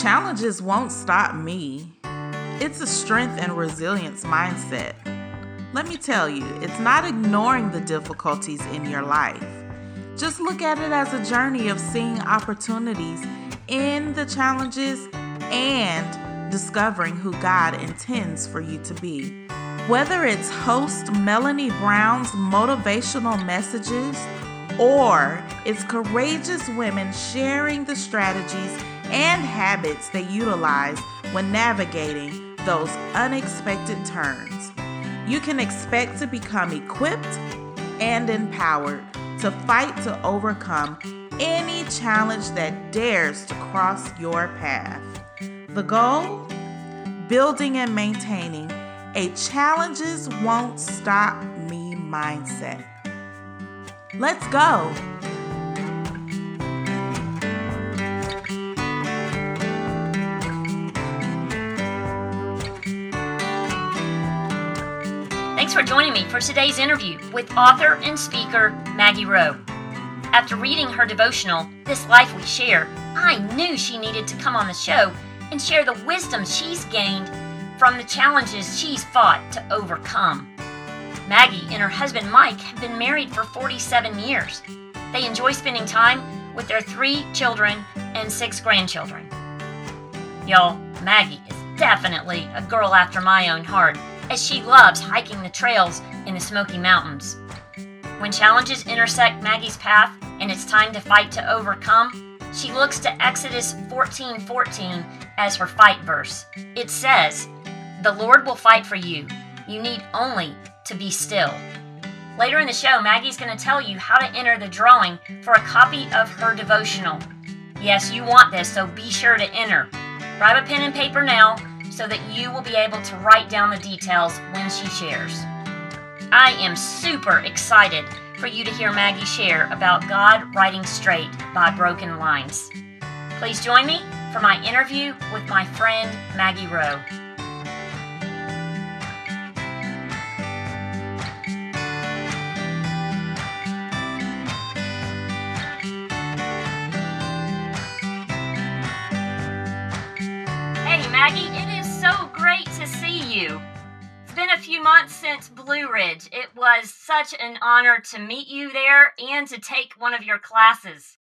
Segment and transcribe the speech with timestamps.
[0.00, 1.90] Challenges won't stop me.
[2.60, 4.94] It's a strength and resilience mindset.
[5.72, 9.44] Let me tell you, it's not ignoring the difficulties in your life.
[10.16, 13.26] Just look at it as a journey of seeing opportunities
[13.66, 15.08] in the challenges
[15.50, 19.48] and discovering who God intends for you to be.
[19.88, 24.16] Whether it's host Melanie Brown's motivational messages
[24.78, 28.80] or it's courageous women sharing the strategies
[29.10, 30.98] and habits they utilize
[31.32, 34.72] when navigating those unexpected turns.
[35.26, 37.38] You can expect to become equipped
[38.00, 39.04] and empowered
[39.40, 40.98] to fight to overcome
[41.40, 45.02] any challenge that dares to cross your path.
[45.68, 46.46] The goal?
[47.28, 48.70] Building and maintaining
[49.14, 52.84] a challenges won't stop me mindset.
[54.14, 54.92] Let's go.
[65.68, 69.54] Thanks for joining me for today's interview with author and speaker Maggie Rowe.
[70.32, 74.66] After reading her devotional, This Life We Share, I knew she needed to come on
[74.66, 75.12] the show
[75.50, 77.28] and share the wisdom she's gained
[77.78, 80.50] from the challenges she's fought to overcome.
[81.28, 84.62] Maggie and her husband Mike have been married for 47 years.
[85.12, 89.28] They enjoy spending time with their three children and six grandchildren.
[90.46, 93.98] Y'all, Maggie is definitely a girl after my own heart
[94.30, 97.36] as she loves hiking the trails in the Smoky Mountains.
[98.18, 103.22] When challenges intersect Maggie's path and it's time to fight to overcome, she looks to
[103.24, 105.04] Exodus 14:14
[105.36, 106.46] as her fight verse.
[106.74, 107.48] It says,
[108.02, 109.28] "The Lord will fight for you.
[109.66, 111.54] You need only to be still."
[112.38, 115.52] Later in the show, Maggie's going to tell you how to enter the drawing for
[115.52, 117.18] a copy of her devotional.
[117.80, 119.88] Yes, you want this, so be sure to enter.
[120.38, 121.56] Grab a pen and paper now
[121.98, 125.40] so that you will be able to write down the details when she shares.
[126.30, 128.04] I am super excited
[128.38, 132.70] for you to hear Maggie share about God writing straight by broken lines.
[133.40, 133.98] Please join me
[134.32, 137.02] for my interview with my friend Maggie Rowe.
[151.10, 151.67] Maggie,
[153.38, 153.60] you.
[154.24, 156.28] It's been a few months since Blue Ridge.
[156.32, 160.38] It was such an honor to meet you there and to take one of your
[160.38, 161.16] classes.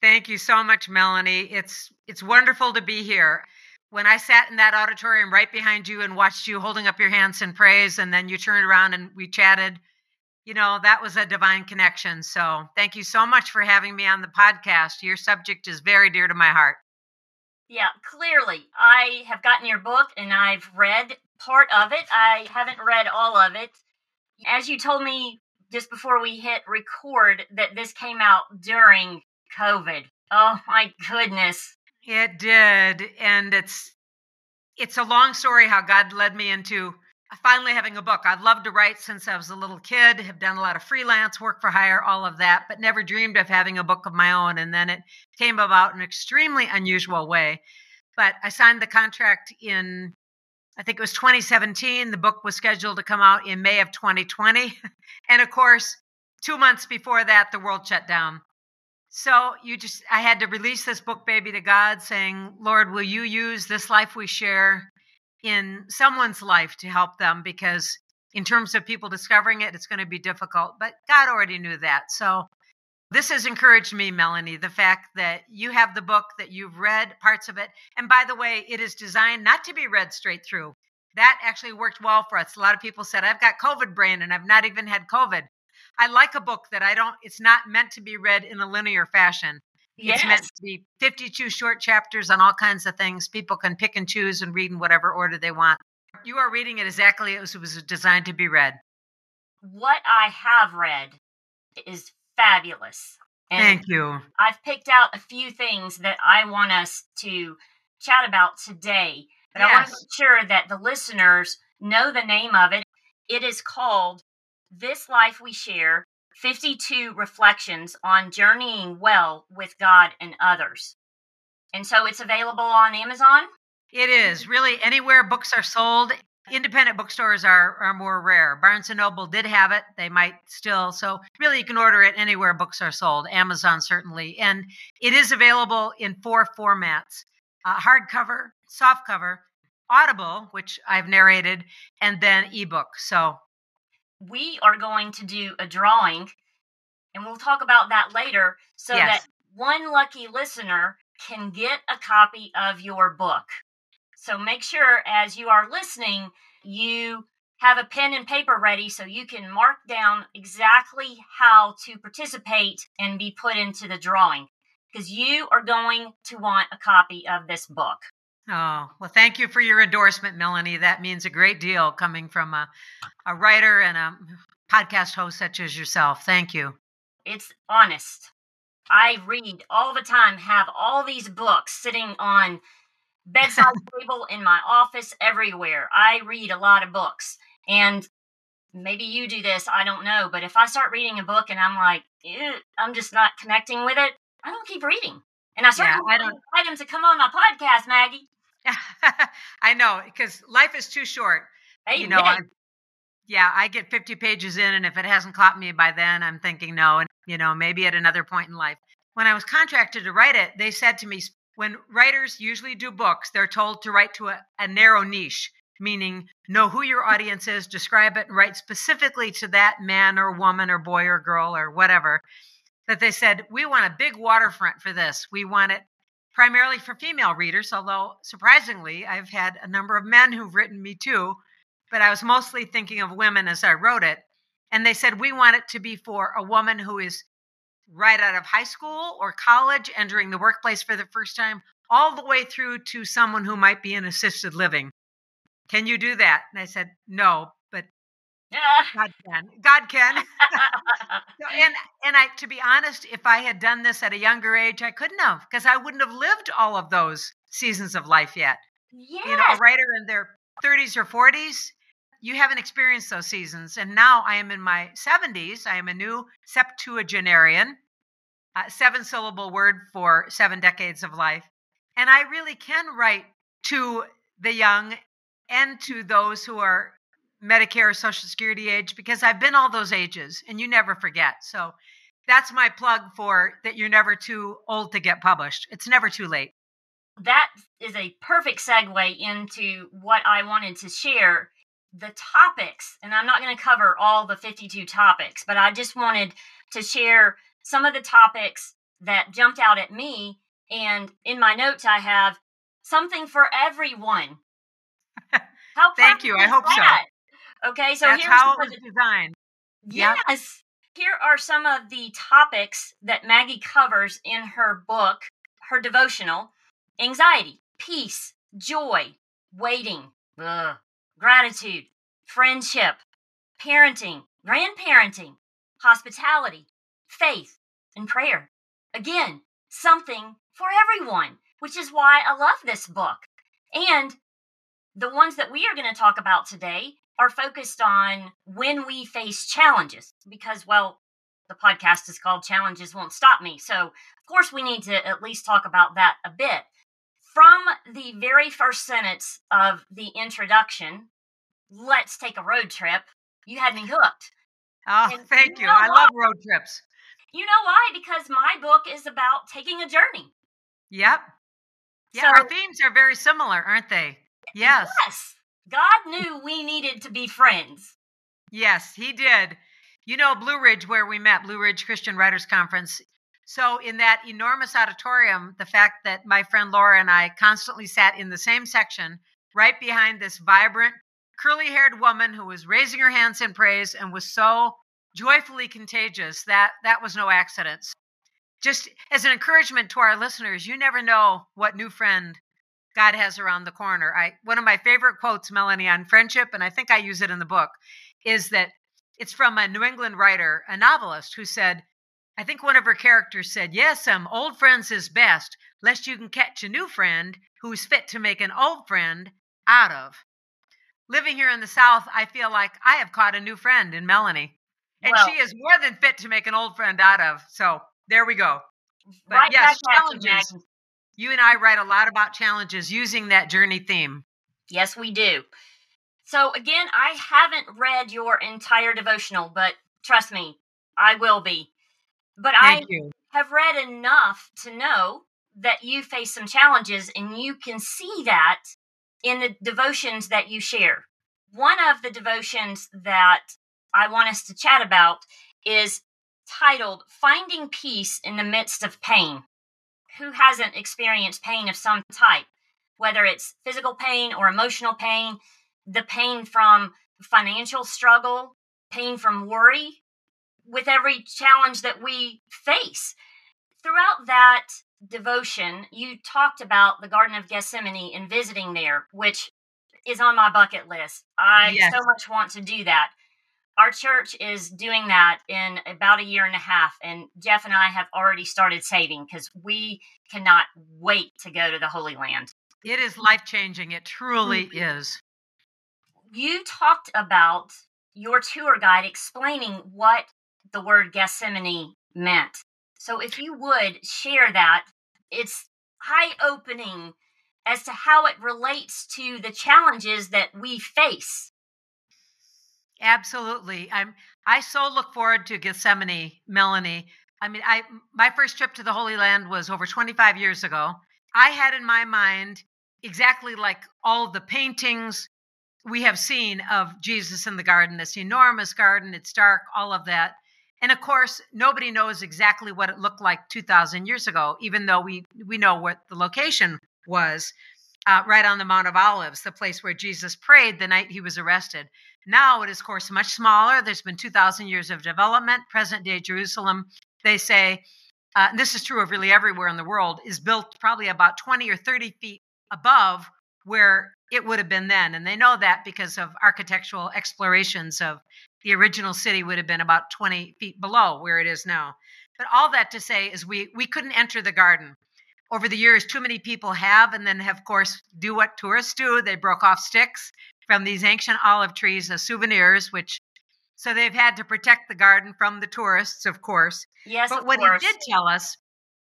[0.00, 1.52] Thank you so much, Melanie.
[1.52, 3.44] It's it's wonderful to be here.
[3.90, 7.10] When I sat in that auditorium right behind you and watched you holding up your
[7.10, 9.80] hands in praise, and then you turned around and we chatted,
[10.44, 12.22] you know, that was a divine connection.
[12.22, 15.02] So thank you so much for having me on the podcast.
[15.02, 16.76] Your subject is very dear to my heart.
[17.68, 18.66] Yeah, clearly.
[18.78, 22.06] I have gotten your book and I've read part of it.
[22.10, 23.70] I haven't read all of it.
[24.46, 25.40] As you told me
[25.72, 29.22] just before we hit record, that this came out during
[29.58, 30.04] COVID.
[30.30, 31.76] Oh my goodness.
[32.02, 33.92] It did, and it's
[34.76, 36.94] it's a long story how God led me into
[37.42, 38.20] finally having a book.
[38.24, 40.82] I've loved to write since I was a little kid, have done a lot of
[40.82, 44.14] freelance work for hire, all of that, but never dreamed of having a book of
[44.14, 44.58] my own.
[44.58, 45.00] And then it
[45.36, 47.62] came about in an extremely unusual way.
[48.16, 50.14] But I signed the contract in,
[50.78, 52.10] I think it was 2017.
[52.10, 54.74] The book was scheduled to come out in May of 2020.
[55.28, 55.96] And of course,
[56.42, 58.42] two months before that, the world shut down.
[59.08, 63.02] So you just, I had to release this book, baby, to God, saying, Lord, will
[63.02, 64.92] you use this life we share
[65.46, 67.42] in someone's life to help them?
[67.42, 67.98] Because
[68.34, 70.74] in terms of people discovering it, it's going to be difficult.
[70.78, 72.10] But God already knew that.
[72.10, 72.44] So
[73.10, 77.14] this has encouraged me, Melanie, the fact that you have the book, that you've read
[77.20, 77.68] parts of it.
[77.96, 80.74] And by the way, it is designed not to be read straight through.
[81.14, 82.56] That actually worked well for us.
[82.56, 85.42] A lot of people said, I've got COVID brain and I've not even had COVID.
[85.98, 88.68] I like a book that I don't, it's not meant to be read in a
[88.68, 89.60] linear fashion.
[89.96, 90.16] Yes.
[90.16, 93.28] It's meant to be 52 short chapters on all kinds of things.
[93.28, 95.78] People can pick and choose and read in whatever order they want.
[96.24, 98.74] You are reading it exactly as it was designed to be read.
[99.62, 101.10] What I have read
[101.86, 103.16] is fabulous.
[103.50, 104.20] And Thank you.
[104.38, 107.56] I've picked out a few things that I want us to
[108.00, 109.26] chat about today.
[109.52, 112.84] But I want to make sure that the listeners know the name of it.
[113.28, 114.22] It is called
[114.70, 116.04] This Life We Share
[116.36, 120.96] 52 Reflections on Journeying Well with God and Others.
[121.72, 123.42] And so it's available on Amazon.
[123.90, 126.12] It is really anywhere books are sold.
[126.50, 128.56] Independent bookstores are, are more rare.
[128.56, 129.82] Barnes and Noble did have it.
[129.96, 130.92] They might still.
[130.92, 133.26] So really you can order it anywhere books are sold.
[133.30, 134.38] Amazon certainly.
[134.38, 134.64] And
[135.00, 137.24] it is available in four formats.
[137.64, 139.38] uh, hardcover, softcover,
[139.90, 141.64] Audible, which I've narrated,
[142.00, 142.96] and then ebook.
[142.98, 143.38] So
[144.20, 146.28] we are going to do a drawing,
[147.14, 149.22] and we'll talk about that later so Yes.
[149.22, 153.44] that one lucky listener can get a copy of your book.
[154.16, 156.30] So make sure as you are listening,
[156.62, 157.26] you
[157.58, 162.86] have a pen and paper ready so you can mark down exactly how to participate
[162.98, 164.48] and be put into the drawing
[164.92, 167.98] because you are going to want a copy of this book.
[168.48, 170.76] Oh, well, thank you for your endorsement, Melanie.
[170.76, 172.68] That means a great deal coming from a,
[173.26, 174.16] a writer and a
[174.72, 176.24] podcast host such as yourself.
[176.24, 176.74] Thank you.
[177.24, 178.30] It's honest.
[178.88, 182.60] I read all the time, have all these books sitting on
[183.26, 185.88] bedside table in my office everywhere.
[185.92, 187.38] I read a lot of books.
[187.68, 188.08] And
[188.72, 191.58] maybe you do this, I don't know, but if I start reading a book and
[191.58, 192.04] I'm like,
[192.78, 194.12] I'm just not connecting with it,
[194.44, 195.20] I don't keep reading.
[195.56, 198.28] And I certainly I I don't- don't invite him to come on my podcast, Maggie.
[199.62, 201.42] I know because life is too short.
[201.86, 202.38] Hey, you know, I,
[203.26, 206.40] yeah, I get 50 pages in, and if it hasn't caught me by then, I'm
[206.40, 206.98] thinking no.
[206.98, 208.78] And, you know, maybe at another point in life.
[209.14, 211.22] When I was contracted to write it, they said to me,
[211.56, 216.28] when writers usually do books, they're told to write to a, a narrow niche, meaning
[216.48, 217.08] know who your mm.
[217.12, 221.18] audience is, describe it, and write specifically to that man or woman or boy or
[221.18, 222.20] girl or whatever.
[222.88, 225.26] That they said, we want a big waterfront for this.
[225.32, 225.82] We want it
[226.36, 230.94] primarily for female readers, although surprisingly, I've had a number of men who've written me
[230.94, 231.34] too,
[231.90, 234.18] but I was mostly thinking of women as I wrote it.
[234.70, 237.24] And they said, we want it to be for a woman who is
[237.90, 242.14] right out of high school or college, entering the workplace for the first time, all
[242.14, 244.90] the way through to someone who might be in assisted living.
[245.70, 246.42] Can you do that?
[246.52, 247.46] And I said, no,
[248.94, 249.50] God can.
[249.62, 250.24] God can.
[251.40, 254.56] So, and and I to be honest, if I had done this at a younger
[254.56, 258.36] age, I couldn't have because I wouldn't have lived all of those seasons of life
[258.36, 258.58] yet.
[258.92, 259.24] yes.
[259.26, 261.72] You know, a writer in their 30s or 40s,
[262.20, 263.76] you haven't experienced those seasons.
[263.76, 265.66] And now I am in my 70s.
[265.66, 267.76] I am a new septuagenarian,
[268.56, 271.44] a seven syllable word for seven decades of life.
[271.96, 273.26] And I really can write
[273.64, 274.04] to
[274.40, 274.96] the young
[275.48, 276.94] and to those who are
[277.42, 281.34] Medicare or Social Security age because I've been all those ages and you never forget.
[281.42, 281.72] So
[282.26, 285.66] that's my plug for that you're never too old to get published.
[285.70, 286.52] It's never too late.
[287.22, 287.48] that
[287.80, 291.50] is a perfect segue into what I wanted to share.
[291.98, 295.96] The topics, and I'm not going to cover all the 52 topics, but I just
[295.96, 296.34] wanted
[296.72, 300.38] to share some of the topics that jumped out at me.
[300.70, 302.38] And in my notes, I have
[302.82, 304.38] something for everyone.
[305.74, 306.36] How Thank you.
[306.36, 306.74] I hope so.
[306.76, 307.04] that?
[307.64, 309.34] Okay, so that's here's how it was the- designed.
[309.88, 310.16] Yep.
[310.28, 310.62] Yes.
[310.94, 315.22] Here are some of the topics that Maggie covers in her book,
[315.68, 316.52] her devotional
[316.98, 319.14] anxiety, peace, joy,
[319.54, 320.76] waiting, ugh,
[321.18, 321.84] gratitude,
[322.24, 322.96] friendship,
[323.60, 325.36] parenting, grandparenting,
[325.78, 326.66] hospitality,
[327.06, 327.58] faith,
[327.94, 328.50] and prayer.
[328.94, 333.18] Again, something for everyone, which is why I love this book.
[333.74, 334.16] And
[334.94, 339.04] the ones that we are going to talk about today are focused on when we
[339.04, 341.00] face challenges because, well,
[341.48, 343.58] the podcast is called Challenges Won't Stop Me.
[343.58, 346.62] So, of course, we need to at least talk about that a bit.
[347.34, 347.62] From
[347.94, 351.08] the very first sentence of the introduction,
[351.70, 353.02] let's take a road trip,
[353.46, 354.32] you had me hooked.
[354.88, 355.66] Oh, And thank you you.
[355.66, 356.82] know I love road trips.
[357.32, 357.90] You know why?
[357.92, 360.32] Because my book is about taking a journey.
[360.90, 361.20] Yep.
[362.12, 364.18] Yeah, So- our themes are very similar, aren't they?
[364.54, 364.88] Yes.
[365.04, 365.35] Yes.
[365.68, 367.94] God knew we needed to be friends.
[368.52, 369.56] Yes, he did.
[370.04, 373.00] You know, Blue Ridge, where we met, Blue Ridge Christian Writers Conference.
[373.44, 378.18] So, in that enormous auditorium, the fact that my friend Laura and I constantly sat
[378.18, 379.18] in the same section,
[379.54, 380.94] right behind this vibrant,
[381.38, 384.76] curly haired woman who was raising her hands in praise and was so
[385.14, 387.86] joyfully contagious, that that was no accident.
[388.62, 392.38] Just as an encouragement to our listeners, you never know what new friend
[392.96, 394.12] God has around the corner.
[394.16, 397.30] I one of my favorite quotes, Melanie, on friendship, and I think I use it
[397.30, 397.70] in the book,
[398.24, 398.70] is that
[399.18, 401.82] it's from a New England writer, a novelist, who said,
[402.38, 406.16] I think one of her characters said, Yes, um, old friends is best, lest you
[406.16, 409.30] can catch a new friend who's fit to make an old friend
[409.66, 410.16] out of.
[411.08, 414.06] Living here in the South, I feel like I have caught a new friend in
[414.06, 414.58] Melanie.
[415.02, 417.42] And Well- she is more than fit to make an old friend out of.
[417.48, 418.60] So there we go.
[419.28, 420.54] But right yes, back at you, challenges.
[421.16, 424.24] You and I write a lot about challenges using that journey theme.
[424.68, 425.42] Yes, we do.
[426.24, 430.58] So, again, I haven't read your entire devotional, but trust me,
[430.98, 431.70] I will be.
[432.36, 433.10] But I you.
[433.30, 435.22] have read enough to know
[435.58, 438.62] that you face some challenges, and you can see that
[439.22, 441.06] in the devotions that you share.
[441.54, 443.42] One of the devotions that
[443.94, 445.18] I want us to chat about
[445.64, 446.02] is
[446.46, 449.44] titled Finding Peace in the Midst of Pain.
[450.18, 452.46] Who hasn't experienced pain of some type,
[452.96, 455.38] whether it's physical pain or emotional pain,
[455.86, 456.92] the pain from
[457.22, 458.56] financial struggle,
[458.90, 460.02] pain from worry,
[460.66, 463.14] with every challenge that we face.
[463.82, 464.66] Throughout that
[465.06, 469.50] devotion, you talked about the Garden of Gethsemane and visiting there, which
[470.06, 471.24] is on my bucket list.
[471.38, 471.92] I yes.
[471.92, 473.10] so much want to do that.
[473.78, 477.74] Our church is doing that in about a year and a half, and Jeff and
[477.74, 480.00] I have already started saving because we
[480.32, 480.64] cannot
[480.98, 482.54] wait to go to the Holy Land.
[482.84, 483.92] It is life changing.
[483.92, 484.98] It truly mm-hmm.
[484.98, 485.20] is.
[486.32, 487.72] You talked about
[488.14, 490.24] your tour guide explaining what
[490.72, 492.58] the word Gethsemane meant.
[492.98, 494.86] So if you would share that,
[495.30, 495.66] it's
[496.02, 497.12] eye opening
[497.66, 501.52] as to how it relates to the challenges that we face.
[503.00, 503.90] Absolutely.
[503.92, 504.14] I'm
[504.46, 507.06] I so look forward to Gethsemane, Melanie.
[507.42, 507.82] I mean, I
[508.14, 510.94] my first trip to the Holy Land was over 25 years ago.
[511.34, 512.62] I had in my mind
[513.02, 515.28] exactly like all the paintings
[515.84, 520.04] we have seen of Jesus in the garden, this enormous garden, it's dark, all of
[520.06, 520.34] that.
[520.82, 525.00] And of course, nobody knows exactly what it looked like 2,000 years ago, even though
[525.00, 527.52] we, we know what the location was
[528.06, 531.20] uh, right on the Mount of Olives, the place where Jesus prayed the night he
[531.20, 531.88] was arrested.
[532.26, 533.82] Now it is, of course, much smaller.
[533.82, 535.62] There's been 2,000 years of development.
[535.70, 536.86] Present day Jerusalem,
[537.24, 537.82] they say,
[538.34, 541.70] uh, this is true of really everywhere in the world, is built probably about 20
[541.70, 543.26] or 30 feet above
[543.64, 545.14] where it would have been then.
[545.14, 548.20] And they know that because of architectural explorations of
[548.62, 551.94] the original city would have been about 20 feet below where it is now.
[552.38, 554.96] But all that to say is we we couldn't enter the garden.
[555.50, 558.94] Over the years, too many people have, and then have, of course, do what tourists
[558.94, 559.22] do.
[559.22, 560.32] They broke off sticks
[560.66, 563.20] from these ancient olive trees as souvenirs, which
[563.76, 566.86] so they've had to protect the garden from the tourists, of course.
[567.04, 567.82] Yes, but what course.
[567.82, 568.56] he did tell us,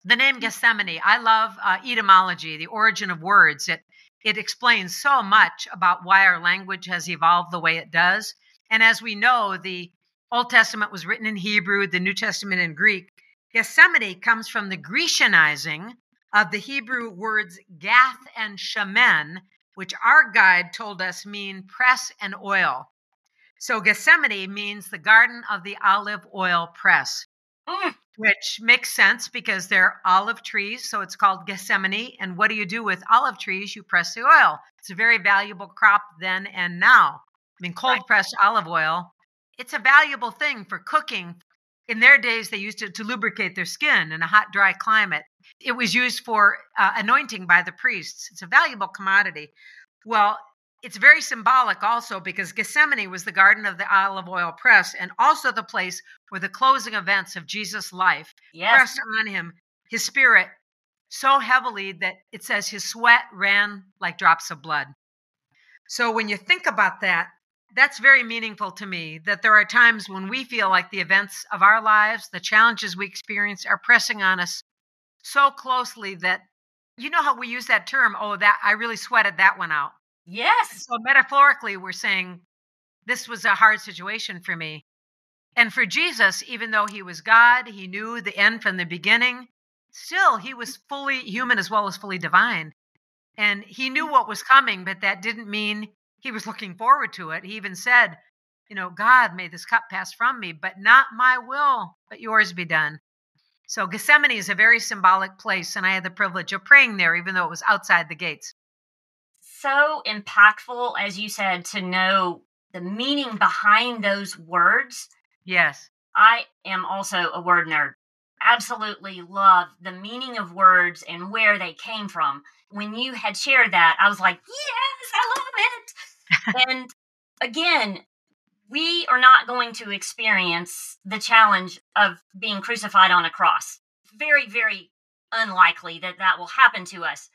[0.04, 1.00] the name Gethsemane.
[1.04, 3.68] I love uh, etymology, the origin of words.
[3.68, 3.82] It
[4.24, 8.34] it explains so much about why our language has evolved the way it does.
[8.70, 9.92] And as we know, the
[10.30, 13.10] Old Testament was written in Hebrew, the New Testament in Greek.
[13.52, 15.96] Gethsemane comes from the Grecianizing
[16.34, 19.42] of the Hebrew words gath and shemen,
[19.74, 22.90] which our guide told us mean press and oil.
[23.58, 27.26] So Gethsemane means the garden of the olive oil press,
[27.68, 27.94] mm.
[28.16, 30.90] which makes sense because they're olive trees.
[30.90, 32.16] So it's called Gethsemane.
[32.18, 33.76] And what do you do with olive trees?
[33.76, 34.58] You press the oil.
[34.78, 37.20] It's a very valuable crop then and now.
[37.20, 39.12] I mean, cold pressed olive oil,
[39.58, 41.40] it's a valuable thing for cooking.
[41.86, 45.22] In their days, they used it to lubricate their skin in a hot, dry climate.
[45.64, 48.28] It was used for uh, anointing by the priests.
[48.30, 49.48] It's a valuable commodity.
[50.04, 50.38] Well,
[50.82, 55.12] it's very symbolic also because Gethsemane was the garden of the olive oil press and
[55.18, 58.74] also the place where the closing events of Jesus' life yes.
[58.74, 59.52] pressed on him,
[59.88, 60.48] his spirit,
[61.08, 64.88] so heavily that it says his sweat ran like drops of blood.
[65.86, 67.28] So when you think about that,
[67.74, 71.44] that's very meaningful to me that there are times when we feel like the events
[71.52, 74.62] of our lives, the challenges we experience are pressing on us
[75.22, 76.42] so closely that
[76.98, 79.92] you know how we use that term, oh that I really sweated that one out.
[80.26, 80.86] Yes.
[80.86, 82.40] So metaphorically we're saying
[83.06, 84.84] this was a hard situation for me.
[85.56, 89.48] And for Jesus, even though he was God, he knew the end from the beginning,
[89.90, 92.72] still he was fully human as well as fully divine.
[93.36, 95.88] And he knew what was coming, but that didn't mean
[96.20, 97.44] he was looking forward to it.
[97.44, 98.16] He even said,
[98.68, 102.52] You know, God, may this cup pass from me, but not my will, but yours
[102.52, 103.00] be done.
[103.72, 107.16] So Gethsemane is a very symbolic place, and I had the privilege of praying there,
[107.16, 108.52] even though it was outside the gates.
[109.40, 112.42] So impactful, as you said, to know
[112.74, 115.08] the meaning behind those words.
[115.46, 115.88] Yes.
[116.14, 117.94] I am also a word nerd.
[118.42, 122.42] Absolutely love the meaning of words and where they came from.
[122.68, 126.90] When you had shared that, I was like, yes, I love it and
[127.40, 128.00] again,
[128.72, 133.80] we are not going to experience the challenge of being crucified on a cross.
[134.16, 134.90] Very, very
[135.30, 137.28] unlikely that that will happen to us.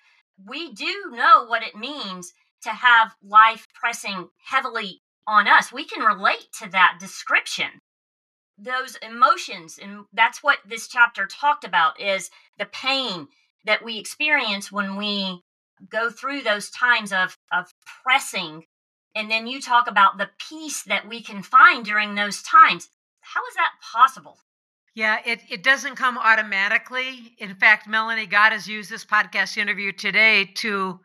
[0.43, 5.71] We do know what it means to have life pressing heavily on us.
[5.71, 7.67] We can relate to that description.
[8.57, 13.27] Those emotions, and that's what this chapter talked about, is the pain
[13.65, 15.43] that we experience when we
[15.87, 17.71] go through those times of, of
[18.03, 18.63] pressing
[19.17, 22.89] and then you talk about the peace that we can find during those times.
[23.21, 24.37] How is that possible?
[24.93, 27.35] Yeah, it, it doesn't come automatically.
[27.39, 30.99] In fact, Melanie, God has used this podcast interview today to,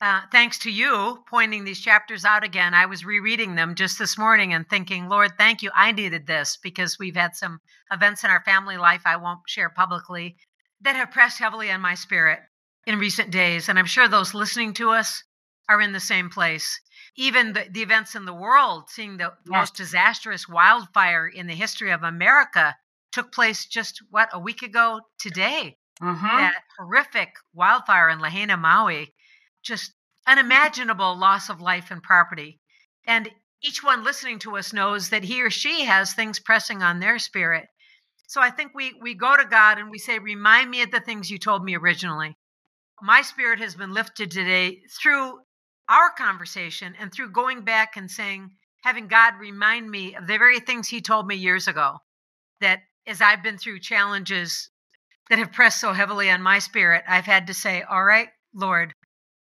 [0.00, 2.72] uh, thanks to you pointing these chapters out again.
[2.72, 5.70] I was rereading them just this morning and thinking, Lord, thank you.
[5.74, 7.60] I needed this because we've had some
[7.92, 10.36] events in our family life I won't share publicly
[10.82, 12.38] that have pressed heavily on my spirit
[12.86, 13.68] in recent days.
[13.68, 15.24] And I'm sure those listening to us
[15.68, 16.80] are in the same place.
[17.20, 19.34] Even the, the events in the world, seeing the yes.
[19.46, 22.74] most disastrous wildfire in the history of America
[23.12, 25.76] took place just what a week ago today.
[26.00, 26.26] Mm-hmm.
[26.26, 29.12] That horrific wildfire in Lahaina, Maui,
[29.62, 29.92] just
[30.26, 32.58] unimaginable loss of life and property.
[33.06, 33.28] And
[33.62, 37.18] each one listening to us knows that he or she has things pressing on their
[37.18, 37.66] spirit.
[38.28, 41.00] So I think we we go to God and we say, "Remind me of the
[41.00, 42.38] things you told me originally."
[43.02, 45.40] My spirit has been lifted today through
[45.90, 50.60] our conversation and through going back and saying, having God remind me of the very
[50.60, 51.98] things He told me years ago.
[52.60, 54.70] That as I've been through challenges
[55.28, 58.92] that have pressed so heavily on my spirit, I've had to say, All right, Lord,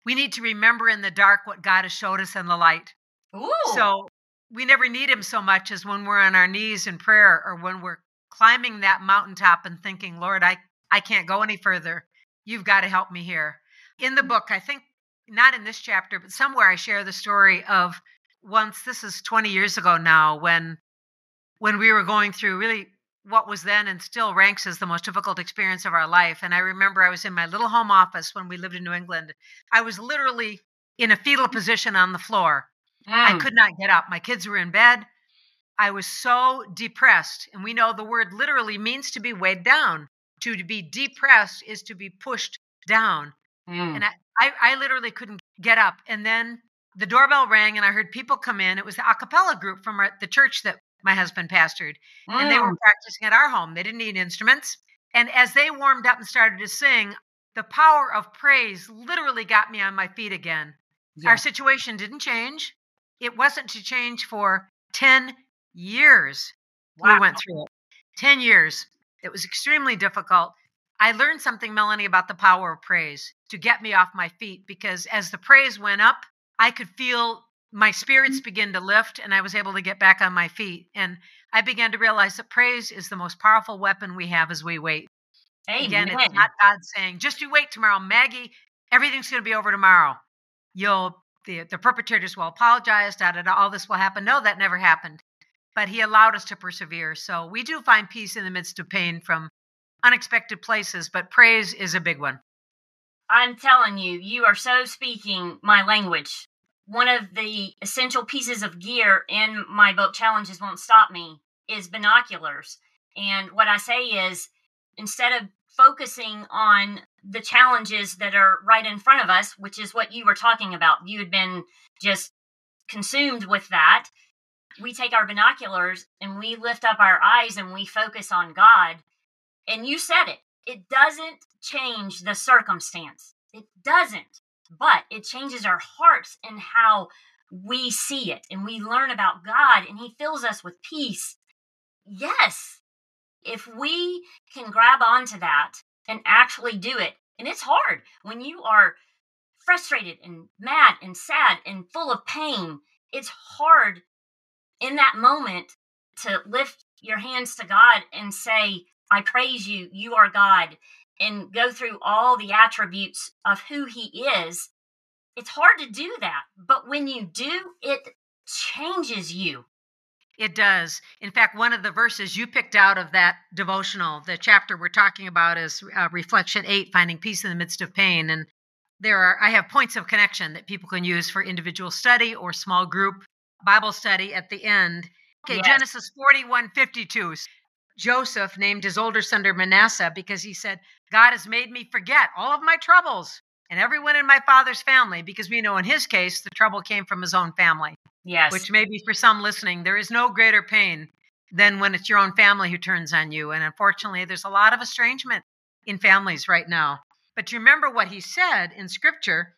[0.04, 2.92] we need to remember in the dark what God has showed us in the light.
[3.34, 3.50] Ooh.
[3.74, 4.08] So
[4.52, 7.56] we never need Him so much as when we're on our knees in prayer or
[7.56, 7.98] when we're
[8.30, 10.58] climbing that mountaintop and thinking, Lord, I,
[10.90, 12.04] I can't go any further.
[12.44, 13.60] You've got to help me here.
[13.98, 14.82] In the book, I think
[15.28, 18.00] not in this chapter, but somewhere I share the story of
[18.42, 20.76] once this is 20 years ago now when
[21.58, 22.88] when we were going through really
[23.26, 26.40] what was then and still ranks as the most difficult experience of our life.
[26.42, 28.92] And I remember I was in my little home office when we lived in New
[28.92, 29.32] England.
[29.72, 30.60] I was literally
[30.98, 32.68] in a fetal position on the floor.
[33.08, 33.12] Mm.
[33.12, 34.04] I could not get up.
[34.10, 35.06] My kids were in bed.
[35.78, 37.48] I was so depressed.
[37.52, 40.08] And we know the word literally means to be weighed down.
[40.42, 43.32] To be depressed is to be pushed down.
[43.68, 43.96] Mm.
[43.96, 45.94] And I, I, I literally couldn't get up.
[46.06, 46.60] And then
[46.96, 48.78] the doorbell rang and I heard people come in.
[48.78, 51.96] It was the a cappella group from our, the church that my husband pastored,
[52.28, 52.34] mm.
[52.34, 53.74] and they were practicing at our home.
[53.74, 54.78] They didn't need instruments.
[55.12, 57.14] And as they warmed up and started to sing,
[57.54, 60.74] the power of praise literally got me on my feet again.
[61.16, 61.30] Yeah.
[61.30, 62.74] Our situation didn't change.
[63.20, 65.34] It wasn't to change for 10
[65.74, 66.52] years.
[66.98, 67.14] Wow.
[67.14, 67.68] We went through it.
[68.16, 68.86] 10 years.
[69.22, 70.52] It was extremely difficult.
[70.98, 74.66] I learned something, Melanie, about the power of praise to get me off my feet
[74.66, 76.16] because as the praise went up,
[76.58, 78.44] I could feel my spirits mm-hmm.
[78.44, 80.88] begin to lift and I was able to get back on my feet.
[80.94, 81.18] And
[81.52, 84.78] I began to realize that praise is the most powerful weapon we have as we
[84.78, 85.06] wait.
[85.70, 85.84] Amen.
[85.84, 88.50] Again, it's not God saying, just you wait tomorrow, Maggie,
[88.92, 90.14] everything's going to be over tomorrow.
[90.74, 94.24] You'll, the, the perpetrators will apologize, da, da, da, all this will happen.
[94.24, 95.22] No, that never happened.
[95.76, 97.14] But he allowed us to persevere.
[97.14, 99.48] So we do find peace in the midst of pain from
[100.02, 102.40] unexpected places, but praise is a big one.
[103.34, 106.46] I'm telling you, you are so speaking my language.
[106.86, 111.88] One of the essential pieces of gear in my book challenges won't stop me is
[111.88, 112.78] binoculars.
[113.16, 114.48] And what i say is
[114.96, 119.94] instead of focusing on the challenges that are right in front of us which is
[119.94, 121.64] what you were talking about you had been
[122.00, 122.32] just
[122.88, 124.08] consumed with that
[124.80, 128.96] we take our binoculars and we lift up our eyes and we focus on god.
[129.66, 134.40] And you said it it doesn't change the circumstance it doesn't
[134.78, 137.08] but it changes our hearts and how
[137.50, 141.36] we see it and we learn about God and He fills us with peace.
[142.06, 142.80] Yes,
[143.42, 145.72] if we can grab onto that
[146.08, 148.94] and actually do it, and it's hard when you are
[149.58, 152.80] frustrated and mad and sad and full of pain,
[153.12, 154.02] it's hard
[154.80, 155.72] in that moment
[156.22, 160.76] to lift your hands to God and say, I praise you, you are God
[161.20, 164.70] and go through all the attributes of who he is,
[165.36, 166.42] it's hard to do that.
[166.56, 168.00] But when you do, it
[168.46, 169.64] changes you.
[170.36, 171.00] It does.
[171.20, 174.88] In fact, one of the verses you picked out of that devotional, the chapter we're
[174.88, 178.30] talking about is uh, Reflection 8, Finding Peace in the Midst of Pain.
[178.30, 178.46] And
[178.98, 182.52] there are, I have points of connection that people can use for individual study or
[182.52, 183.14] small group
[183.64, 185.08] Bible study at the end.
[185.46, 185.66] Okay, yes.
[185.66, 187.34] Genesis 41 52.
[187.96, 190.80] Joseph named his older son Manasseh because he said,
[191.12, 195.22] God has made me forget all of my troubles and everyone in my father's family,
[195.22, 197.94] because we know in his case, the trouble came from his own family.
[198.24, 198.52] Yes.
[198.52, 201.08] Which maybe for some listening, there is no greater pain
[201.52, 203.52] than when it's your own family who turns on you.
[203.52, 205.44] And unfortunately, there's a lot of estrangement
[205.86, 207.00] in families right now.
[207.36, 209.54] But you remember what he said in scripture?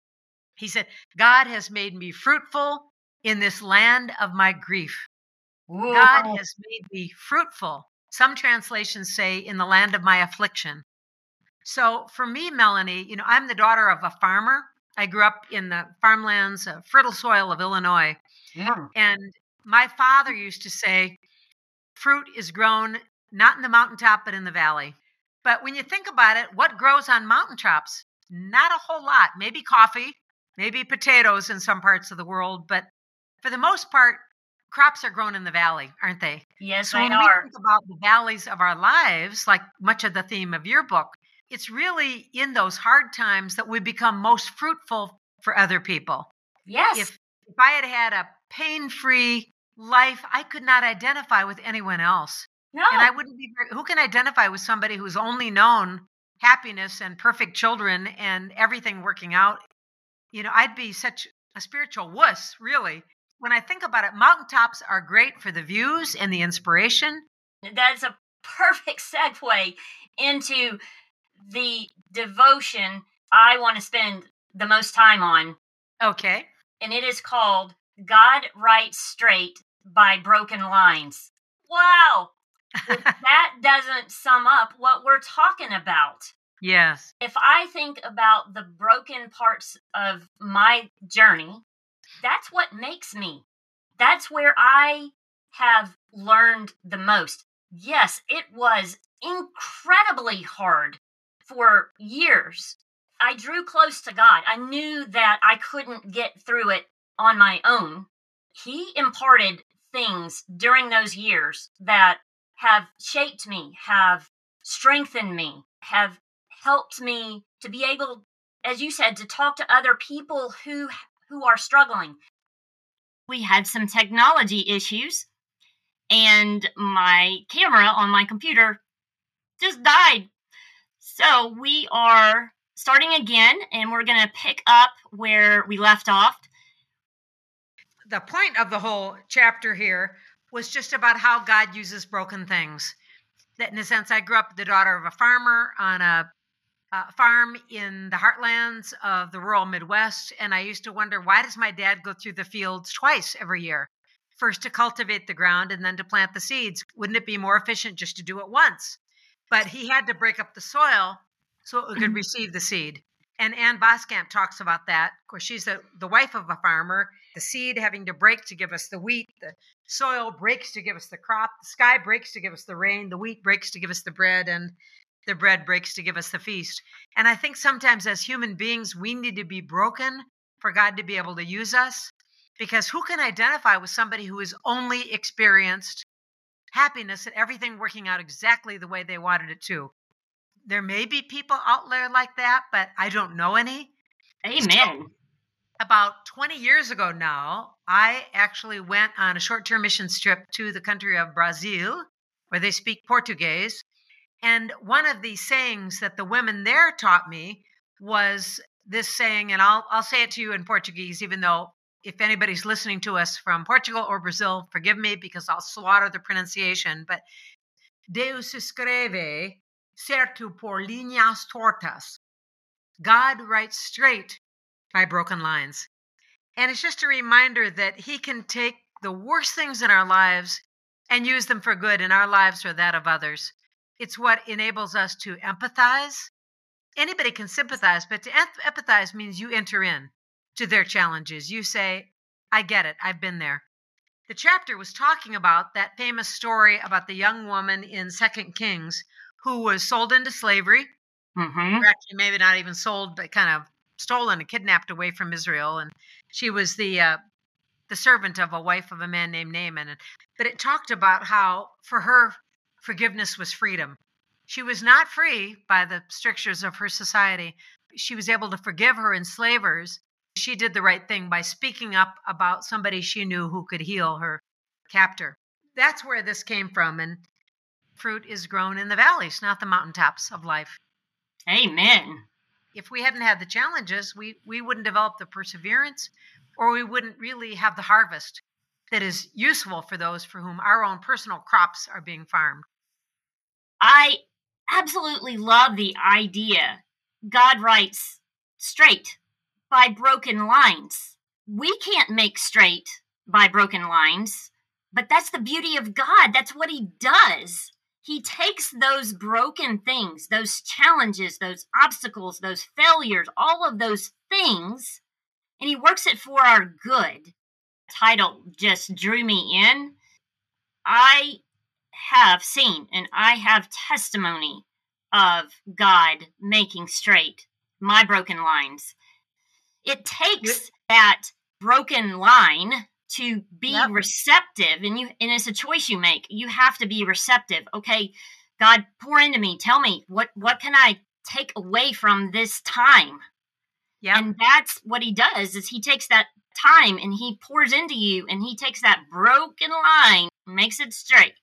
[0.57, 5.09] He said, God has made me fruitful in this land of my grief.
[5.71, 5.95] Ooh.
[5.95, 7.87] God has made me fruitful
[8.17, 10.83] some translations say, in the land of my affliction.
[11.65, 14.63] So for me, Melanie, you know, I'm the daughter of a farmer.
[14.97, 18.17] I grew up in the farmlands, uh, fertile soil of Illinois.
[18.55, 18.87] Yeah.
[18.95, 19.21] And
[19.65, 21.19] my father used to say,
[21.95, 22.97] fruit is grown
[23.33, 24.95] not in the mountaintop, but in the valley.
[25.45, 28.05] But when you think about it, what grows on mountaintops?
[28.31, 29.31] Not a whole lot.
[29.37, 30.15] Maybe coffee,
[30.57, 32.85] maybe potatoes in some parts of the world, but
[33.43, 34.17] for the most part,
[34.71, 36.43] crops are grown in the valley, aren't they?
[36.61, 37.43] Yes, So they when are.
[37.45, 40.83] we think about the valleys of our lives, like much of the theme of your
[40.83, 41.09] book,
[41.51, 46.31] it's really in those hard times that we become most fruitful for other people.
[46.67, 46.99] Yes.
[46.99, 52.47] If if I had had a pain-free life, I could not identify with anyone else.
[52.75, 52.83] no.
[52.93, 56.01] And I wouldn't be very, who can identify with somebody who's only known
[56.41, 59.59] happiness and perfect children and everything working out?
[60.33, 63.03] You know, I'd be such a spiritual wuss, really.
[63.39, 67.23] When I think about it, mountaintops are great for the views and the inspiration.
[67.75, 69.75] That's a perfect segue
[70.19, 70.79] into
[71.51, 75.57] the devotion I want to spend the most time on,
[76.03, 76.47] Okay.
[76.81, 81.31] and it is called God Writes Straight by Broken Lines.
[81.69, 82.31] Wow,
[82.89, 86.33] that doesn't sum up what we're talking about.
[86.63, 87.13] yes.
[87.21, 91.61] If I think about the broken parts of my journey,
[92.27, 93.45] that's what makes me.
[94.01, 95.11] That's where I
[95.51, 97.45] have learned the most.
[97.71, 100.99] Yes, it was incredibly hard
[101.39, 102.79] for years.
[103.21, 104.43] I drew close to God.
[104.45, 106.87] I knew that I couldn't get through it
[107.17, 108.07] on my own.
[108.51, 109.63] He imparted
[109.93, 112.19] things during those years that
[112.57, 114.29] have shaped me, have
[114.65, 116.19] strengthened me, have
[116.65, 118.25] helped me to be able
[118.65, 120.89] as you said to talk to other people who
[121.29, 122.15] who are struggling.
[123.29, 125.27] We had some technology issues
[126.11, 128.81] and my camera on my computer
[129.61, 130.29] just died.
[130.99, 136.37] So we are starting again and we're going to pick up where we left off.
[138.09, 140.17] The point of the whole chapter here
[140.53, 142.95] was just about how God uses broken things.
[143.59, 146.31] That, in a sense, I grew up the daughter of a farmer on a,
[146.93, 151.43] a farm in the heartlands of the rural Midwest, and I used to wonder why
[151.43, 153.89] does my dad go through the fields twice every year?
[154.37, 156.85] First to cultivate the ground and then to plant the seeds.
[156.95, 158.99] Wouldn't it be more efficient just to do it once?
[159.51, 161.19] But he had to break up the soil
[161.65, 162.15] so it could mm-hmm.
[162.15, 163.03] receive the seed.
[163.39, 165.13] And Ann Voskamp talks about that.
[165.23, 167.09] Of course, she's the, the wife of a farmer.
[167.35, 169.53] The seed having to break to give us the wheat, the
[169.87, 173.11] soil breaks to give us the crop, the sky breaks to give us the rain,
[173.11, 174.73] the wheat breaks to give us the bread, and
[175.27, 176.83] the bread breaks to give us the feast.
[177.17, 180.23] And I think sometimes as human beings, we need to be broken
[180.59, 182.11] for God to be able to use us.
[182.59, 186.05] Because who can identify with somebody who has only experienced
[186.73, 189.91] happiness and everything working out exactly the way they wanted it to?
[190.65, 193.91] There may be people out there like that, but I don't know any.
[194.47, 195.07] Amen.
[195.79, 200.73] About 20 years ago now, I actually went on a short term mission trip to
[200.73, 202.03] the country of Brazil,
[202.49, 203.85] where they speak Portuguese.
[204.43, 207.65] And one of the sayings that the women there taught me
[208.01, 211.73] was this saying, and I'll, I'll say it to you in Portuguese, even though
[212.05, 216.21] if anybody's listening to us from Portugal or Brazil, forgive me because I'll slaughter the
[216.21, 217.05] pronunciation.
[217.09, 217.23] But
[218.11, 219.57] Deus escreve
[219.97, 222.21] certo por linhas tortas.
[223.03, 224.39] God writes straight
[224.95, 225.89] by broken lines.
[226.57, 230.61] And it's just a reminder that He can take the worst things in our lives
[231.11, 233.53] and use them for good in our lives or that of others.
[233.99, 236.31] It's what enables us to empathize.
[236.97, 240.11] Anybody can sympathize, but to empathize means you enter in
[240.57, 241.51] to their challenges.
[241.51, 242.13] You say,
[242.51, 243.63] I get it, I've been there.
[244.29, 249.05] The chapter was talking about that famous story about the young woman in Second Kings
[249.45, 250.87] who was sold into slavery
[251.39, 251.83] Mm-hmm.
[251.83, 255.79] or actually maybe not even sold, but kind of stolen and kidnapped away from Israel.
[255.79, 255.93] And
[256.29, 257.19] she was the uh,
[257.91, 259.99] the servant of a wife of a man named Naaman.
[260.39, 262.35] But it talked about how for her
[262.87, 263.99] forgiveness was freedom.
[264.47, 267.57] She was not free by the strictures of her society.
[267.97, 269.99] She was able to forgive her enslavers.
[270.37, 274.19] She did the right thing by speaking up about somebody she knew who could heal
[274.19, 274.41] her
[274.89, 275.37] captor.
[275.75, 277.01] That's where this came from.
[277.01, 277.19] And
[277.97, 280.79] fruit is grown in the valleys, not the mountaintops of life
[281.49, 282.29] Amen.
[282.75, 286.11] if we hadn't had the challenges, we, we wouldn't develop the perseverance
[286.59, 288.43] or we wouldn't really have the harvest
[288.91, 292.65] that is useful for those for whom our own personal crops are being farmed.
[293.81, 294.17] I
[294.71, 296.83] absolutely love the idea.
[297.29, 298.21] God writes
[298.59, 299.19] straight
[299.71, 301.17] by broken lines.
[301.47, 302.89] We can't make straight
[303.27, 304.51] by broken lines,
[304.93, 306.33] but that's the beauty of God.
[306.33, 307.73] That's what He does.
[308.01, 315.01] He takes those broken things, those challenges, those obstacles, those failures, all of those things,
[315.61, 317.33] and He works it for our good.
[317.91, 319.95] Title just drew me in.
[320.85, 321.37] I
[322.11, 324.65] have seen and I have testimony
[325.13, 327.47] of God making straight
[327.81, 328.95] my broken lines.
[329.85, 331.23] It takes that
[331.61, 332.73] broken line
[333.09, 333.91] to be yep.
[333.91, 336.27] receptive and you and it's a choice you make.
[336.29, 337.65] You have to be receptive.
[337.73, 338.13] Okay,
[338.59, 339.57] God, pour into me.
[339.59, 343.21] Tell me what what can I take away from this time?
[344.01, 344.19] Yeah.
[344.19, 346.27] And that's what he does is he takes that
[346.61, 351.35] time and he pours into you and he takes that broken line, makes it straight.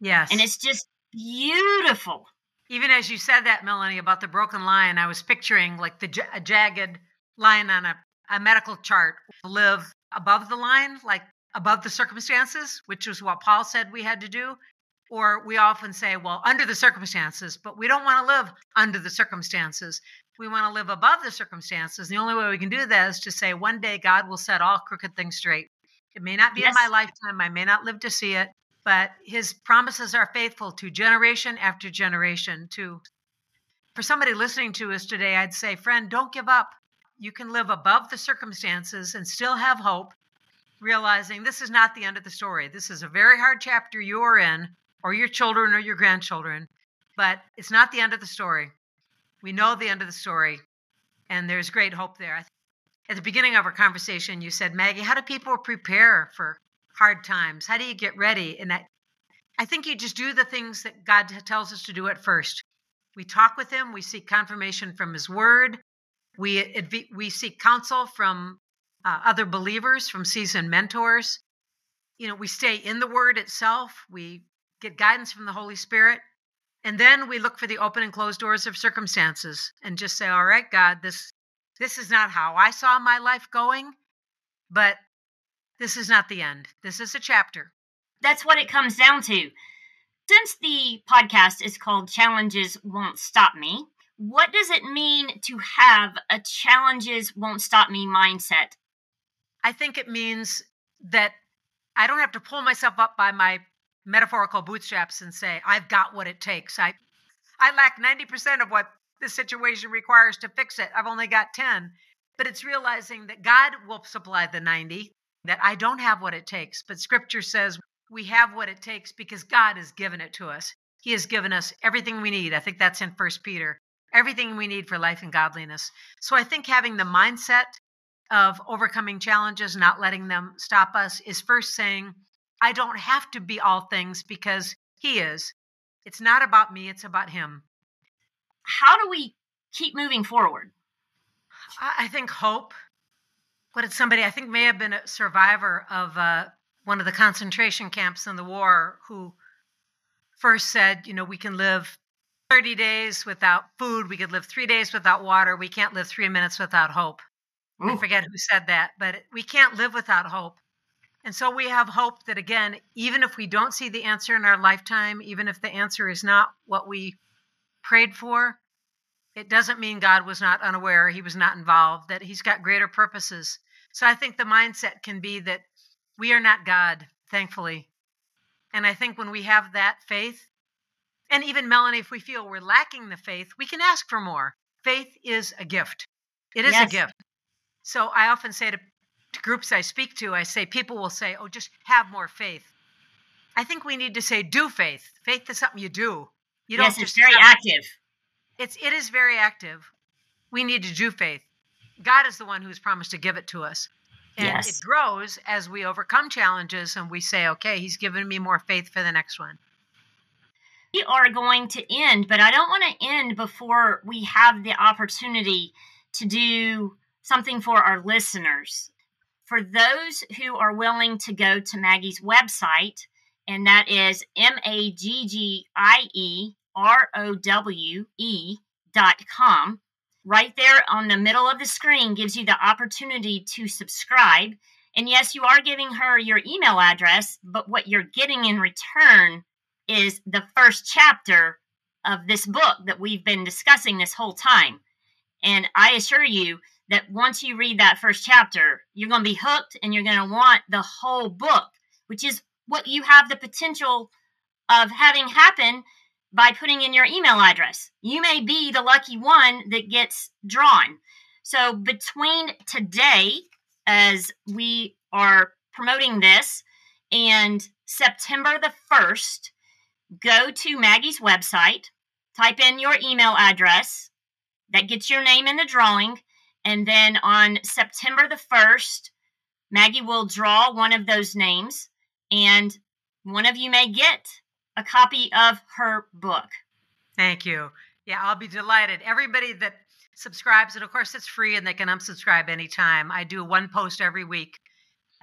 [0.00, 0.30] Yes.
[0.32, 2.26] And it's just beautiful.
[2.68, 6.08] Even as you said that, Melanie, about the broken line, I was picturing like the
[6.08, 6.98] j- jagged
[7.38, 7.94] line on a,
[8.30, 11.22] a medical chart live above the line, like
[11.54, 14.56] above the circumstances, which was what Paul said we had to do.
[15.08, 18.98] Or we often say, well, under the circumstances, but we don't want to live under
[18.98, 20.00] the circumstances.
[20.36, 22.08] We want to live above the circumstances.
[22.08, 24.60] The only way we can do that is to say, one day God will set
[24.60, 25.68] all crooked things straight.
[26.16, 26.70] It may not be yes.
[26.70, 28.48] in my lifetime, I may not live to see it,
[28.86, 32.68] but his promises are faithful to generation after generation.
[32.70, 33.00] To
[33.96, 36.70] for somebody listening to us today, I'd say, friend, don't give up.
[37.18, 40.12] You can live above the circumstances and still have hope,
[40.80, 42.68] realizing this is not the end of the story.
[42.68, 44.68] This is a very hard chapter you are in,
[45.02, 46.68] or your children or your grandchildren,
[47.16, 48.70] but it's not the end of the story.
[49.42, 50.60] We know the end of the story,
[51.28, 52.46] and there's great hope there.
[53.08, 56.56] At the beginning of our conversation, you said, Maggie, how do people prepare for
[56.98, 57.66] hard times?
[57.66, 58.58] How do you get ready?
[58.58, 58.86] And I,
[59.58, 62.62] I think you just do the things that God tells us to do at first.
[63.16, 65.78] We talk with Him, we seek confirmation from His Word,
[66.38, 66.74] we,
[67.14, 68.58] we seek counsel from
[69.04, 71.38] uh, other believers, from seasoned mentors.
[72.18, 74.42] You know, we stay in the Word itself, we
[74.80, 76.20] get guidance from the Holy Spirit.
[76.84, 80.28] And then we look for the open and closed doors of circumstances and just say,
[80.28, 81.32] all right, God, this
[81.80, 83.92] this is not how I saw my life going,
[84.70, 84.96] but
[85.78, 86.68] this is not the end.
[86.82, 87.72] This is a chapter.
[88.22, 89.50] That's what it comes down to.
[90.28, 93.86] Since the podcast is called Challenges Won't Stop Me,
[94.16, 98.72] what does it mean to have a challenges won't stop me mindset?
[99.62, 100.62] I think it means
[101.10, 101.32] that
[101.94, 103.60] I don't have to pull myself up by my
[104.06, 106.78] metaphorical bootstraps and say, I've got what it takes.
[106.78, 106.94] I
[107.58, 108.86] I lack 90% of what
[109.20, 110.90] the situation requires to fix it.
[110.94, 111.92] I've only got 10.
[112.36, 115.14] But it's realizing that God will supply the 90,
[115.46, 116.82] that I don't have what it takes.
[116.82, 117.78] But scripture says
[118.10, 120.74] we have what it takes because God has given it to us.
[121.00, 122.52] He has given us everything we need.
[122.52, 123.80] I think that's in First Peter.
[124.12, 125.90] Everything we need for life and godliness.
[126.20, 127.64] So I think having the mindset
[128.30, 132.12] of overcoming challenges, not letting them stop us, is first saying,
[132.60, 135.52] I don't have to be all things because He is.
[136.04, 137.62] It's not about me, it's about Him.
[138.62, 139.34] How do we
[139.72, 140.70] keep moving forward?
[141.80, 142.72] I think hope
[143.76, 146.46] what did somebody I think may have been a survivor of uh,
[146.84, 149.34] one of the concentration camps in the war who
[150.38, 151.98] first said, you know, we can live
[152.48, 156.30] 30 days without food, we could live three days without water, we can't live three
[156.30, 157.20] minutes without hope.
[157.84, 157.90] Ooh.
[157.90, 160.56] I forget who said that, but we can't live without hope.
[161.22, 164.46] And so we have hope that, again, even if we don't see the answer in
[164.46, 167.16] our lifetime, even if the answer is not what we
[167.82, 168.58] prayed for,
[169.34, 172.88] it doesn't mean God was not unaware, he was not involved, that he's got greater
[172.88, 173.58] purposes
[173.96, 175.62] so I think the mindset can be that
[176.18, 177.88] we are not God, thankfully.
[178.74, 180.48] And I think when we have that faith,
[181.30, 184.54] and even Melanie, if we feel we're lacking the faith, we can ask for more.
[184.84, 186.06] Faith is a gift.
[186.54, 186.86] It is yes.
[186.86, 187.14] a gift.
[187.84, 191.34] So I often say to, to groups I speak to, I say, people will say,
[191.40, 192.70] oh, just have more faith.
[193.56, 195.08] I think we need to say, do faith.
[195.24, 196.28] Faith is something you do.
[196.68, 197.90] You don't yes, it's very active.
[198.58, 199.90] It's it is very active.
[200.50, 201.40] We need to do faith.
[202.02, 203.88] God is the one who's promised to give it to us.
[204.38, 204.68] And yes.
[204.68, 208.90] it grows as we overcome challenges and we say, okay, he's given me more faith
[208.90, 209.58] for the next one.
[210.92, 214.74] We are going to end, but I don't want to end before we have the
[214.74, 215.72] opportunity
[216.14, 218.90] to do something for our listeners.
[219.44, 223.06] For those who are willing to go to Maggie's website,
[223.48, 228.56] and that is M A G G I E R O W E
[228.92, 229.80] dot com,
[230.26, 234.50] right there on the middle of the screen gives you the opportunity to subscribe.
[234.96, 239.44] And yes, you are giving her your email address, but what you're getting in return
[239.88, 241.58] is the first chapter
[242.04, 244.80] of this book that we've been discussing this whole time.
[245.44, 246.58] And I assure you
[246.88, 250.18] that once you read that first chapter, you're going to be hooked and you're going
[250.18, 251.68] to want the whole book,
[252.08, 254.10] which is what you have the potential
[254.68, 255.84] of having happen
[256.36, 257.90] by putting in your email address.
[258.02, 260.98] You may be the lucky one that gets drawn.
[261.42, 263.32] So, between today,
[263.86, 266.62] as we are promoting this,
[267.10, 269.50] and September the 1st,
[270.20, 271.86] go to Maggie's website,
[272.36, 274.10] type in your email address,
[274.72, 276.20] that gets your name in the drawing,
[276.64, 279.10] and then on September the 1st,
[279.70, 281.88] Maggie will draw one of those names,
[282.30, 282.76] and
[283.22, 284.26] one of you may get
[284.76, 286.48] a copy of her book.
[287.16, 287.70] Thank you.
[288.04, 289.00] Yeah, I'll be delighted.
[289.04, 289.74] Everybody that
[290.14, 293.10] subscribes, and of course it's free and they can unsubscribe anytime.
[293.10, 294.58] I do one post every week.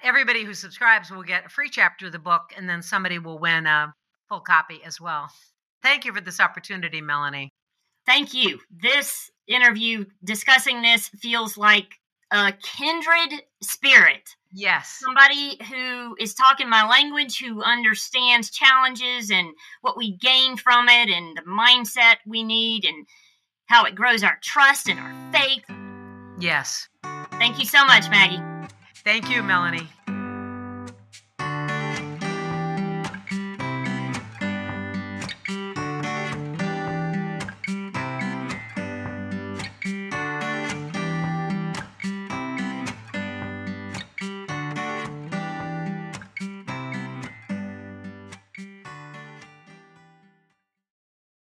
[0.03, 3.39] Everybody who subscribes will get a free chapter of the book, and then somebody will
[3.39, 3.93] win a
[4.27, 5.29] full copy as well.
[5.81, 7.49] Thank you for this opportunity, Melanie.
[8.05, 8.59] Thank you.
[8.69, 11.99] This interview discussing this feels like
[12.31, 14.35] a kindred spirit.
[14.53, 14.99] Yes.
[15.03, 19.47] Somebody who is talking my language, who understands challenges and
[19.81, 23.07] what we gain from it, and the mindset we need, and
[23.65, 25.63] how it grows our trust and our faith.
[26.39, 26.87] Yes.
[27.31, 28.41] Thank you so much, Maggie.
[29.03, 29.89] Thank you, Melanie.